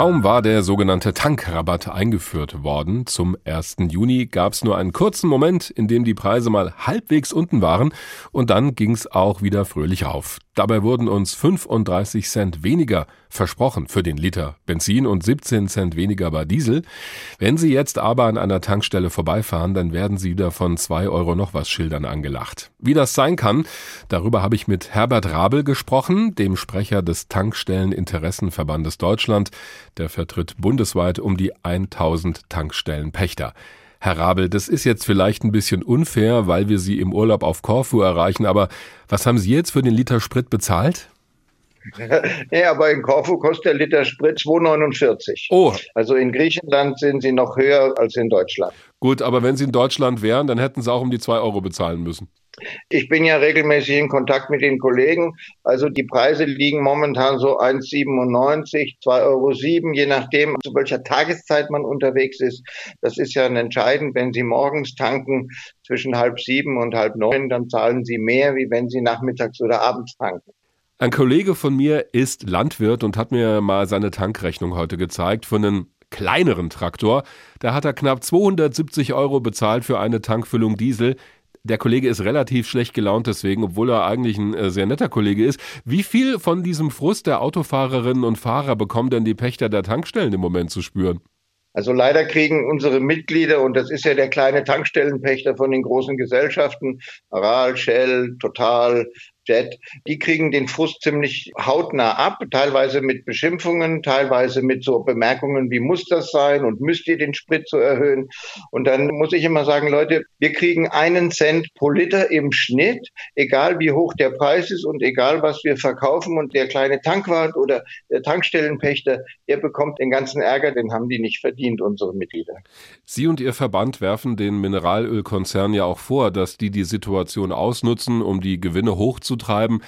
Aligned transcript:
Kaum 0.00 0.24
war 0.24 0.40
der 0.40 0.62
sogenannte 0.62 1.12
Tankrabatt 1.12 1.86
eingeführt 1.86 2.62
worden, 2.62 3.04
zum 3.04 3.36
1. 3.44 3.76
Juni 3.90 4.24
gab 4.24 4.54
es 4.54 4.64
nur 4.64 4.78
einen 4.78 4.92
kurzen 4.92 5.28
Moment, 5.28 5.68
in 5.68 5.88
dem 5.88 6.04
die 6.04 6.14
Preise 6.14 6.48
mal 6.48 6.72
halbwegs 6.78 7.34
unten 7.34 7.60
waren 7.60 7.92
und 8.32 8.48
dann 8.48 8.74
ging 8.74 8.92
es 8.92 9.06
auch 9.12 9.42
wieder 9.42 9.66
fröhlich 9.66 10.06
auf. 10.06 10.38
Dabei 10.60 10.82
wurden 10.82 11.08
uns 11.08 11.32
35 11.32 12.28
Cent 12.28 12.62
weniger 12.62 13.06
versprochen 13.30 13.88
für 13.88 14.02
den 14.02 14.18
Liter 14.18 14.56
Benzin 14.66 15.06
und 15.06 15.24
17 15.24 15.68
Cent 15.68 15.96
weniger 15.96 16.30
bei 16.30 16.44
Diesel. 16.44 16.82
Wenn 17.38 17.56
Sie 17.56 17.72
jetzt 17.72 17.96
aber 17.96 18.24
an 18.24 18.36
einer 18.36 18.60
Tankstelle 18.60 19.08
vorbeifahren, 19.08 19.72
dann 19.72 19.94
werden 19.94 20.18
Sie 20.18 20.32
wieder 20.32 20.50
von 20.50 20.76
2 20.76 21.08
Euro 21.08 21.34
noch 21.34 21.54
was 21.54 21.70
Schildern 21.70 22.04
angelacht. 22.04 22.72
Wie 22.78 22.92
das 22.92 23.14
sein 23.14 23.36
kann, 23.36 23.64
darüber 24.08 24.42
habe 24.42 24.54
ich 24.54 24.68
mit 24.68 24.92
Herbert 24.92 25.30
Rabel 25.30 25.64
gesprochen, 25.64 26.34
dem 26.34 26.58
Sprecher 26.58 27.00
des 27.00 27.28
Tankstelleninteressenverbandes 27.28 28.98
Deutschland. 28.98 29.48
Der 29.96 30.10
vertritt 30.10 30.56
bundesweit 30.58 31.18
um 31.18 31.38
die 31.38 31.54
1000 31.64 32.50
Tankstellenpächter. 32.50 33.54
Herr 34.02 34.16
Rabel, 34.16 34.48
das 34.48 34.68
ist 34.68 34.84
jetzt 34.84 35.04
vielleicht 35.04 35.44
ein 35.44 35.52
bisschen 35.52 35.82
unfair, 35.82 36.46
weil 36.46 36.70
wir 36.70 36.78
Sie 36.78 37.00
im 37.00 37.12
Urlaub 37.12 37.42
auf 37.42 37.60
Korfu 37.60 38.00
erreichen, 38.00 38.46
aber 38.46 38.68
was 39.08 39.26
haben 39.26 39.38
Sie 39.38 39.52
jetzt 39.52 39.72
für 39.72 39.82
den 39.82 39.94
Liter 39.94 40.20
Sprit 40.20 40.48
bezahlt? 40.48 41.08
Ja, 42.50 42.72
aber 42.72 42.90
in 42.90 43.02
Korfu 43.02 43.38
kostet 43.38 43.64
der 43.64 43.74
Liter 43.74 44.04
Sprit 44.04 44.38
2,49. 44.38 45.46
Oh. 45.50 45.74
Also 45.94 46.14
in 46.14 46.30
Griechenland 46.30 46.98
sind 46.98 47.22
sie 47.22 47.32
noch 47.32 47.56
höher 47.56 47.94
als 47.98 48.16
in 48.16 48.28
Deutschland. 48.28 48.74
Gut, 49.00 49.22
aber 49.22 49.42
wenn 49.42 49.56
Sie 49.56 49.64
in 49.64 49.72
Deutschland 49.72 50.20
wären, 50.20 50.46
dann 50.46 50.58
hätten 50.58 50.82
Sie 50.82 50.92
auch 50.92 51.00
um 51.00 51.10
die 51.10 51.18
2 51.18 51.38
Euro 51.38 51.62
bezahlen 51.62 52.02
müssen. 52.02 52.28
Ich 52.88 53.08
bin 53.08 53.24
ja 53.24 53.36
regelmäßig 53.36 53.96
in 53.96 54.08
Kontakt 54.08 54.50
mit 54.50 54.62
den 54.62 54.78
Kollegen. 54.78 55.34
Also 55.64 55.88
die 55.88 56.04
Preise 56.04 56.44
liegen 56.44 56.82
momentan 56.82 57.38
so 57.38 57.58
1,97, 57.58 58.98
2,07 59.04 59.24
Euro, 59.24 59.50
je 59.52 60.06
nachdem, 60.06 60.56
zu 60.62 60.74
welcher 60.74 61.02
Tageszeit 61.02 61.70
man 61.70 61.84
unterwegs 61.84 62.40
ist. 62.40 62.62
Das 63.00 63.18
ist 63.18 63.34
ja 63.34 63.46
entscheidend. 63.46 64.14
Wenn 64.14 64.32
Sie 64.32 64.42
morgens 64.42 64.94
tanken 64.94 65.48
zwischen 65.86 66.16
halb 66.16 66.40
sieben 66.40 66.78
und 66.78 66.94
halb 66.94 67.16
neun, 67.16 67.48
dann 67.48 67.68
zahlen 67.68 68.04
Sie 68.04 68.18
mehr, 68.18 68.54
wie 68.54 68.68
wenn 68.70 68.88
Sie 68.88 69.00
nachmittags 69.00 69.60
oder 69.60 69.80
abends 69.80 70.16
tanken. 70.16 70.52
Ein 70.98 71.10
Kollege 71.10 71.54
von 71.54 71.74
mir 71.74 72.12
ist 72.12 72.48
Landwirt 72.48 73.04
und 73.04 73.16
hat 73.16 73.32
mir 73.32 73.62
mal 73.62 73.88
seine 73.88 74.10
Tankrechnung 74.10 74.74
heute 74.74 74.98
gezeigt 74.98 75.46
von 75.46 75.64
einem 75.64 75.86
kleineren 76.10 76.68
Traktor. 76.68 77.22
Da 77.60 77.72
hat 77.72 77.84
er 77.84 77.94
knapp 77.94 78.22
270 78.22 79.14
Euro 79.14 79.40
bezahlt 79.40 79.84
für 79.84 79.98
eine 79.98 80.20
Tankfüllung 80.20 80.76
Diesel. 80.76 81.16
Der 81.62 81.76
Kollege 81.76 82.08
ist 82.08 82.22
relativ 82.22 82.66
schlecht 82.68 82.94
gelaunt 82.94 83.26
deswegen, 83.26 83.64
obwohl 83.64 83.90
er 83.90 84.06
eigentlich 84.06 84.38
ein 84.38 84.54
äh, 84.54 84.70
sehr 84.70 84.86
netter 84.86 85.10
Kollege 85.10 85.44
ist. 85.44 85.60
Wie 85.84 86.02
viel 86.02 86.38
von 86.38 86.62
diesem 86.62 86.90
Frust 86.90 87.26
der 87.26 87.42
Autofahrerinnen 87.42 88.24
und 88.24 88.36
Fahrer 88.36 88.76
bekommen 88.76 89.10
denn 89.10 89.26
die 89.26 89.34
Pächter 89.34 89.68
der 89.68 89.82
Tankstellen 89.82 90.32
im 90.32 90.40
Moment 90.40 90.70
zu 90.70 90.80
spüren? 90.80 91.20
Also 91.72 91.92
leider 91.92 92.24
kriegen 92.24 92.68
unsere 92.68 92.98
Mitglieder, 92.98 93.60
und 93.62 93.76
das 93.76 93.90
ist 93.90 94.04
ja 94.04 94.14
der 94.14 94.28
kleine 94.28 94.64
Tankstellenpächter 94.64 95.56
von 95.56 95.70
den 95.70 95.82
großen 95.82 96.16
Gesellschaften, 96.16 96.98
Aral, 97.30 97.76
Shell, 97.76 98.36
Total, 98.40 99.06
Jet, 99.50 99.80
die 100.06 100.18
kriegen 100.20 100.52
den 100.52 100.68
Frust 100.68 101.02
ziemlich 101.02 101.50
hautnah 101.58 102.12
ab, 102.12 102.38
teilweise 102.52 103.00
mit 103.00 103.24
Beschimpfungen, 103.24 104.02
teilweise 104.02 104.62
mit 104.62 104.84
so 104.84 105.00
Bemerkungen, 105.00 105.72
wie 105.72 105.80
muss 105.80 106.04
das 106.04 106.30
sein 106.30 106.64
und 106.64 106.80
müsst 106.80 107.08
ihr 107.08 107.18
den 107.18 107.34
Sprit 107.34 107.68
so 107.68 107.78
erhöhen? 107.78 108.28
Und 108.70 108.84
dann 108.84 109.08
muss 109.08 109.32
ich 109.32 109.42
immer 109.42 109.64
sagen, 109.64 109.88
Leute, 109.88 110.22
wir 110.38 110.52
kriegen 110.52 110.86
einen 110.88 111.32
Cent 111.32 111.66
pro 111.74 111.90
Liter 111.90 112.30
im 112.30 112.52
Schnitt, 112.52 113.08
egal 113.34 113.80
wie 113.80 113.90
hoch 113.90 114.14
der 114.14 114.30
Preis 114.30 114.70
ist 114.70 114.84
und 114.84 115.02
egal 115.02 115.42
was 115.42 115.64
wir 115.64 115.76
verkaufen 115.76 116.38
und 116.38 116.54
der 116.54 116.68
kleine 116.68 117.00
Tankwart 117.00 117.56
oder 117.56 117.82
der 118.08 118.22
Tankstellenpächter, 118.22 119.24
der 119.48 119.56
bekommt 119.56 119.98
den 119.98 120.10
ganzen 120.10 120.40
Ärger, 120.40 120.70
den 120.70 120.92
haben 120.92 121.08
die 121.08 121.18
nicht 121.18 121.40
verdient, 121.40 121.80
unsere 121.80 122.14
Mitglieder. 122.14 122.54
Sie 123.04 123.26
und 123.26 123.40
Ihr 123.40 123.52
Verband 123.52 124.00
werfen 124.00 124.36
den 124.36 124.60
Mineralölkonzernen 124.60 125.74
ja 125.74 125.84
auch 125.84 125.98
vor, 125.98 126.30
dass 126.30 126.56
die 126.56 126.70
die 126.70 126.84
Situation 126.84 127.50
ausnutzen, 127.50 128.22
um 128.22 128.40
die 128.40 128.60
Gewinne 128.60 128.96
hochzuziehen 128.96 129.39
treiben. 129.40 129.80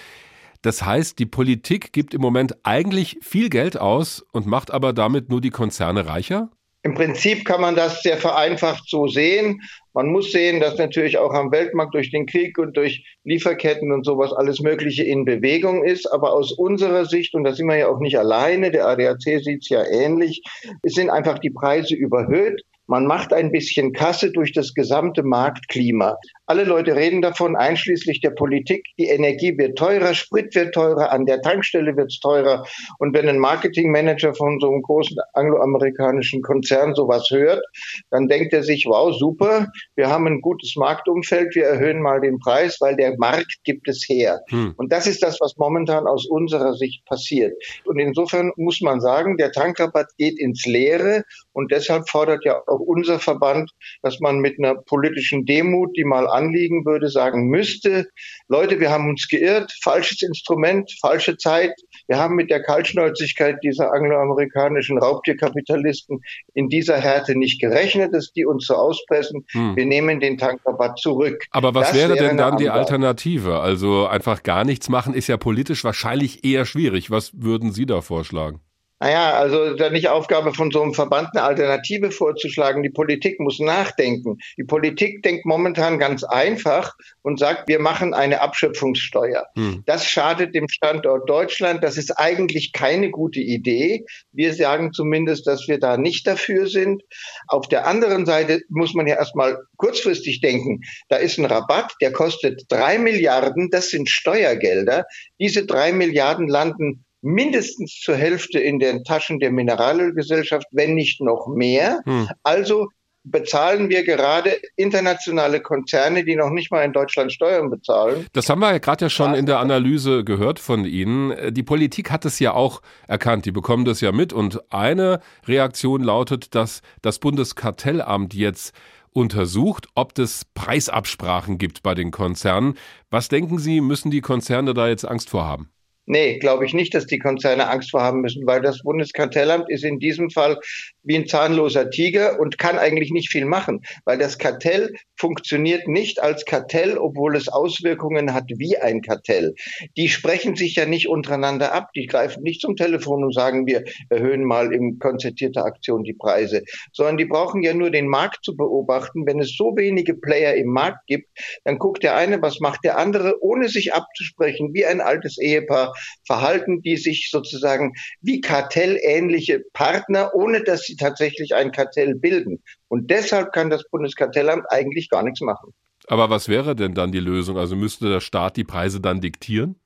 Das 0.62 0.84
heißt, 0.84 1.18
die 1.18 1.26
Politik 1.26 1.92
gibt 1.92 2.14
im 2.14 2.20
Moment 2.20 2.56
eigentlich 2.62 3.18
viel 3.20 3.48
Geld 3.48 3.78
aus 3.78 4.24
und 4.32 4.46
macht 4.46 4.70
aber 4.70 4.92
damit 4.92 5.28
nur 5.28 5.40
die 5.40 5.50
Konzerne 5.50 6.06
reicher? 6.06 6.50
Im 6.84 6.94
Prinzip 6.94 7.44
kann 7.44 7.60
man 7.60 7.76
das 7.76 8.02
sehr 8.02 8.16
vereinfacht 8.16 8.88
so 8.88 9.06
sehen. 9.06 9.60
Man 9.92 10.08
muss 10.08 10.32
sehen, 10.32 10.58
dass 10.58 10.78
natürlich 10.78 11.16
auch 11.16 11.32
am 11.32 11.52
Weltmarkt 11.52 11.94
durch 11.94 12.10
den 12.10 12.26
Krieg 12.26 12.58
und 12.58 12.76
durch 12.76 13.04
Lieferketten 13.22 13.92
und 13.92 14.04
sowas 14.04 14.32
alles 14.32 14.60
Mögliche 14.60 15.04
in 15.04 15.24
Bewegung 15.24 15.84
ist. 15.84 16.12
Aber 16.12 16.32
aus 16.32 16.50
unserer 16.50 17.04
Sicht, 17.04 17.34
und 17.34 17.44
da 17.44 17.52
sind 17.52 17.68
wir 17.68 17.76
ja 17.76 17.88
auch 17.88 18.00
nicht 18.00 18.18
alleine, 18.18 18.72
der 18.72 18.88
ADAC 18.88 19.22
sieht 19.22 19.62
es 19.62 19.68
ja 19.68 19.84
ähnlich, 19.84 20.42
sind 20.82 21.10
einfach 21.10 21.38
die 21.38 21.50
Preise 21.50 21.94
überhöht. 21.94 22.62
Man 22.92 23.06
macht 23.06 23.32
ein 23.32 23.50
bisschen 23.50 23.94
Kasse 23.94 24.32
durch 24.32 24.52
das 24.52 24.74
gesamte 24.74 25.22
Marktklima. 25.22 26.18
Alle 26.44 26.64
Leute 26.64 26.94
reden 26.94 27.22
davon, 27.22 27.56
einschließlich 27.56 28.20
der 28.20 28.32
Politik. 28.32 28.84
Die 28.98 29.06
Energie 29.06 29.56
wird 29.56 29.78
teurer, 29.78 30.12
Sprit 30.12 30.54
wird 30.54 30.74
teurer, 30.74 31.10
an 31.10 31.24
der 31.24 31.40
Tankstelle 31.40 31.96
wird 31.96 32.12
es 32.12 32.20
teurer. 32.20 32.66
Und 32.98 33.14
wenn 33.14 33.30
ein 33.30 33.38
Marketingmanager 33.38 34.34
von 34.34 34.60
so 34.60 34.70
einem 34.70 34.82
großen 34.82 35.16
angloamerikanischen 35.32 36.42
Konzern 36.42 36.94
sowas 36.94 37.30
hört, 37.30 37.64
dann 38.10 38.28
denkt 38.28 38.52
er 38.52 38.62
sich, 38.62 38.84
wow, 38.86 39.16
super, 39.18 39.68
wir 39.94 40.10
haben 40.10 40.26
ein 40.26 40.42
gutes 40.42 40.76
Marktumfeld, 40.76 41.54
wir 41.54 41.64
erhöhen 41.64 42.02
mal 42.02 42.20
den 42.20 42.38
Preis, 42.40 42.76
weil 42.82 42.94
der 42.96 43.16
Markt 43.16 43.56
gibt 43.64 43.88
es 43.88 44.04
her. 44.06 44.42
Hm. 44.50 44.74
Und 44.76 44.92
das 44.92 45.06
ist 45.06 45.22
das, 45.22 45.40
was 45.40 45.56
momentan 45.56 46.06
aus 46.06 46.26
unserer 46.26 46.74
Sicht 46.74 47.06
passiert. 47.06 47.54
Und 47.86 47.98
insofern 47.98 48.52
muss 48.56 48.82
man 48.82 49.00
sagen, 49.00 49.38
der 49.38 49.50
Tankrabatt 49.50 50.08
geht 50.18 50.38
ins 50.38 50.66
Leere 50.66 51.22
und 51.54 51.72
deshalb 51.72 52.10
fordert 52.10 52.44
ja 52.44 52.60
auch 52.66 52.81
unser 52.82 53.18
Verband, 53.18 53.70
dass 54.02 54.20
man 54.20 54.38
mit 54.40 54.58
einer 54.58 54.74
politischen 54.74 55.44
Demut, 55.44 55.96
die 55.96 56.04
mal 56.04 56.26
anliegen 56.28 56.84
würde, 56.84 57.08
sagen 57.08 57.48
müsste, 57.48 58.06
Leute, 58.48 58.80
wir 58.80 58.90
haben 58.90 59.08
uns 59.08 59.28
geirrt, 59.28 59.72
falsches 59.82 60.22
Instrument, 60.22 60.90
falsche 61.00 61.36
Zeit. 61.36 61.72
Wir 62.08 62.18
haben 62.18 62.34
mit 62.34 62.50
der 62.50 62.62
Kaltschnäuzigkeit 62.62 63.56
dieser 63.62 63.92
angloamerikanischen 63.92 64.98
Raubtierkapitalisten 64.98 66.20
in 66.54 66.68
dieser 66.68 66.98
Härte 66.98 67.36
nicht 67.36 67.60
gerechnet, 67.60 68.14
dass 68.14 68.32
die 68.32 68.44
uns 68.44 68.66
so 68.66 68.74
auspressen. 68.74 69.44
Hm. 69.52 69.76
Wir 69.76 69.86
nehmen 69.86 70.20
den 70.20 70.38
Tankrabatt 70.38 70.98
zurück. 70.98 71.44
Aber 71.50 71.74
was 71.74 71.94
wäre, 71.94 72.14
wäre 72.14 72.28
denn 72.28 72.36
dann 72.36 72.56
die 72.56 72.70
Alternative? 72.70 73.60
Also 73.60 74.06
einfach 74.06 74.42
gar 74.42 74.64
nichts 74.64 74.88
machen 74.88 75.14
ist 75.14 75.28
ja 75.28 75.36
politisch 75.36 75.84
wahrscheinlich 75.84 76.44
eher 76.44 76.64
schwierig. 76.64 77.10
Was 77.10 77.32
würden 77.34 77.72
Sie 77.72 77.86
da 77.86 78.00
vorschlagen? 78.00 78.60
Naja, 79.02 79.32
also 79.32 79.74
da 79.74 79.90
nicht 79.90 80.08
Aufgabe 80.08 80.54
von 80.54 80.70
so 80.70 80.80
einem 80.80 80.94
Verband 80.94 81.30
eine 81.32 81.42
Alternative 81.42 82.12
vorzuschlagen. 82.12 82.84
Die 82.84 82.90
Politik 82.90 83.40
muss 83.40 83.58
nachdenken. 83.58 84.38
Die 84.56 84.62
Politik 84.62 85.24
denkt 85.24 85.44
momentan 85.44 85.98
ganz 85.98 86.22
einfach 86.22 86.94
und 87.22 87.40
sagt, 87.40 87.66
wir 87.66 87.80
machen 87.80 88.14
eine 88.14 88.40
Abschöpfungssteuer. 88.40 89.44
Hm. 89.56 89.82
Das 89.86 90.06
schadet 90.06 90.54
dem 90.54 90.68
Standort 90.68 91.28
Deutschland. 91.28 91.82
Das 91.82 91.96
ist 91.96 92.12
eigentlich 92.12 92.72
keine 92.72 93.10
gute 93.10 93.40
Idee. 93.40 94.04
Wir 94.30 94.54
sagen 94.54 94.92
zumindest, 94.92 95.48
dass 95.48 95.66
wir 95.66 95.80
da 95.80 95.96
nicht 95.96 96.24
dafür 96.28 96.68
sind. 96.68 97.02
Auf 97.48 97.66
der 97.66 97.88
anderen 97.88 98.24
Seite 98.24 98.60
muss 98.68 98.94
man 98.94 99.08
ja 99.08 99.16
erstmal 99.16 99.58
kurzfristig 99.78 100.40
denken. 100.40 100.80
Da 101.08 101.16
ist 101.16 101.38
ein 101.38 101.46
Rabatt, 101.46 101.92
der 102.00 102.12
kostet 102.12 102.66
drei 102.68 102.98
Milliarden. 102.98 103.68
Das 103.68 103.88
sind 103.88 104.08
Steuergelder. 104.08 105.06
Diese 105.40 105.66
drei 105.66 105.92
Milliarden 105.92 106.46
landen 106.46 107.04
mindestens 107.22 108.00
zur 108.00 108.16
Hälfte 108.16 108.58
in 108.58 108.78
den 108.78 109.04
Taschen 109.04 109.40
der 109.40 109.50
Mineralölgesellschaft, 109.50 110.66
wenn 110.72 110.94
nicht 110.94 111.20
noch 111.20 111.46
mehr. 111.46 112.00
Hm. 112.04 112.28
Also 112.42 112.88
bezahlen 113.24 113.88
wir 113.88 114.04
gerade 114.04 114.58
internationale 114.76 115.60
Konzerne, 115.60 116.24
die 116.24 116.34
noch 116.34 116.50
nicht 116.50 116.70
mal 116.70 116.82
in 116.82 116.92
Deutschland 116.92 117.32
Steuern 117.32 117.70
bezahlen. 117.70 118.26
Das 118.32 118.48
haben 118.48 118.60
wir 118.60 118.72
ja 118.72 118.78
gerade 118.78 119.04
ja 119.04 119.10
schon 119.10 119.34
in 119.34 119.46
der 119.46 119.60
Analyse 119.60 120.24
gehört 120.24 120.58
von 120.58 120.84
Ihnen. 120.84 121.54
Die 121.54 121.62
Politik 121.62 122.10
hat 122.10 122.24
es 122.24 122.38
ja 122.40 122.52
auch 122.52 122.82
erkannt, 123.06 123.46
die 123.46 123.52
bekommen 123.52 123.84
das 123.84 124.00
ja 124.00 124.12
mit. 124.12 124.32
Und 124.32 124.72
eine 124.72 125.20
Reaktion 125.46 126.02
lautet, 126.02 126.54
dass 126.54 126.82
das 127.00 127.20
Bundeskartellamt 127.20 128.34
jetzt 128.34 128.74
untersucht, 129.12 129.86
ob 129.94 130.18
es 130.18 130.44
Preisabsprachen 130.54 131.58
gibt 131.58 131.82
bei 131.82 131.94
den 131.94 132.10
Konzernen. 132.10 132.74
Was 133.10 133.28
denken 133.28 133.58
Sie, 133.58 133.80
müssen 133.80 134.10
die 134.10 134.22
Konzerne 134.22 134.74
da 134.74 134.88
jetzt 134.88 135.06
Angst 135.06 135.30
vorhaben? 135.30 135.68
Nee, 136.06 136.38
glaube 136.38 136.66
ich 136.66 136.74
nicht, 136.74 136.94
dass 136.94 137.06
die 137.06 137.20
Konzerne 137.20 137.68
Angst 137.68 137.92
vor 137.92 138.02
haben 138.02 138.22
müssen, 138.22 138.44
weil 138.44 138.60
das 138.60 138.82
Bundeskartellamt 138.82 139.70
ist 139.70 139.84
in 139.84 140.00
diesem 140.00 140.30
Fall 140.30 140.58
wie 141.04 141.16
ein 141.16 141.28
zahnloser 141.28 141.90
Tiger 141.90 142.40
und 142.40 142.58
kann 142.58 142.76
eigentlich 142.78 143.12
nicht 143.12 143.30
viel 143.30 143.44
machen, 143.44 143.82
weil 144.04 144.18
das 144.18 144.38
Kartell 144.38 144.94
funktioniert 145.16 145.86
nicht 145.86 146.20
als 146.20 146.44
Kartell, 146.44 146.98
obwohl 146.98 147.36
es 147.36 147.48
Auswirkungen 147.48 148.34
hat 148.34 148.46
wie 148.56 148.76
ein 148.76 149.00
Kartell. 149.00 149.54
Die 149.96 150.08
sprechen 150.08 150.56
sich 150.56 150.74
ja 150.74 150.86
nicht 150.86 151.08
untereinander 151.08 151.72
ab, 151.72 151.90
die 151.94 152.06
greifen 152.06 152.42
nicht 152.42 152.60
zum 152.60 152.74
Telefon 152.74 153.22
und 153.22 153.32
sagen, 153.32 153.66
wir 153.68 153.84
erhöhen 154.08 154.44
mal 154.44 154.74
in 154.74 154.98
konzertierter 154.98 155.64
Aktion 155.64 156.02
die 156.02 156.14
Preise, 156.14 156.64
sondern 156.92 157.16
die 157.16 157.26
brauchen 157.26 157.62
ja 157.62 157.74
nur 157.74 157.90
den 157.90 158.08
Markt 158.08 158.44
zu 158.44 158.56
beobachten. 158.56 159.24
Wenn 159.24 159.38
es 159.38 159.56
so 159.56 159.76
wenige 159.76 160.14
Player 160.14 160.54
im 160.54 160.68
Markt 160.68 161.06
gibt, 161.06 161.28
dann 161.64 161.78
guckt 161.78 162.02
der 162.02 162.16
eine, 162.16 162.42
was 162.42 162.58
macht 162.58 162.80
der 162.82 162.98
andere, 162.98 163.40
ohne 163.40 163.68
sich 163.68 163.94
abzusprechen, 163.94 164.74
wie 164.74 164.84
ein 164.84 165.00
altes 165.00 165.38
Ehepaar 165.38 165.91
verhalten 166.26 166.82
die 166.82 166.96
sich 166.96 167.28
sozusagen 167.30 167.92
wie 168.20 168.40
kartellähnliche 168.40 169.60
Partner, 169.72 170.34
ohne 170.34 170.62
dass 170.62 170.82
sie 170.82 170.96
tatsächlich 170.96 171.54
ein 171.54 171.72
Kartell 171.72 172.14
bilden. 172.14 172.62
Und 172.88 173.10
deshalb 173.10 173.52
kann 173.52 173.70
das 173.70 173.84
Bundeskartellamt 173.90 174.64
eigentlich 174.70 175.08
gar 175.08 175.22
nichts 175.22 175.40
machen. 175.40 175.72
Aber 176.08 176.30
was 176.30 176.48
wäre 176.48 176.74
denn 176.74 176.94
dann 176.94 177.12
die 177.12 177.20
Lösung? 177.20 177.58
Also 177.58 177.76
müsste 177.76 178.08
der 178.08 178.20
Staat 178.20 178.56
die 178.56 178.64
Preise 178.64 179.00
dann 179.00 179.20
diktieren? 179.20 179.76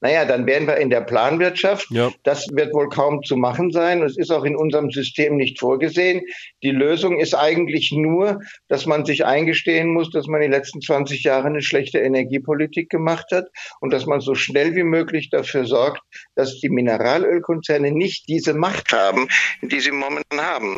Naja, 0.00 0.24
dann 0.24 0.46
wären 0.46 0.66
wir 0.66 0.76
in 0.76 0.90
der 0.90 1.00
Planwirtschaft. 1.00 1.90
Ja. 1.90 2.10
Das 2.22 2.48
wird 2.52 2.74
wohl 2.74 2.88
kaum 2.88 3.22
zu 3.22 3.36
machen 3.36 3.70
sein. 3.70 4.02
Es 4.02 4.16
ist 4.16 4.30
auch 4.30 4.44
in 4.44 4.56
unserem 4.56 4.90
System 4.90 5.36
nicht 5.36 5.58
vorgesehen. 5.58 6.22
Die 6.62 6.70
Lösung 6.70 7.18
ist 7.18 7.34
eigentlich 7.34 7.92
nur, 7.92 8.40
dass 8.68 8.86
man 8.86 9.04
sich 9.04 9.24
eingestehen 9.24 9.92
muss, 9.92 10.10
dass 10.10 10.26
man 10.26 10.40
die 10.40 10.48
letzten 10.48 10.80
20 10.80 11.24
Jahre 11.24 11.46
eine 11.46 11.62
schlechte 11.62 11.98
Energiepolitik 11.98 12.90
gemacht 12.90 13.26
hat 13.32 13.46
und 13.80 13.92
dass 13.92 14.06
man 14.06 14.20
so 14.20 14.34
schnell 14.34 14.74
wie 14.74 14.84
möglich 14.84 15.30
dafür 15.30 15.64
sorgt, 15.64 16.02
dass 16.34 16.60
die 16.60 16.68
Mineralölkonzerne 16.68 17.90
nicht 17.90 18.28
diese 18.28 18.54
Macht 18.54 18.92
haben, 18.92 19.28
die 19.62 19.80
sie 19.80 19.92
momentan 19.92 20.40
haben. 20.40 20.76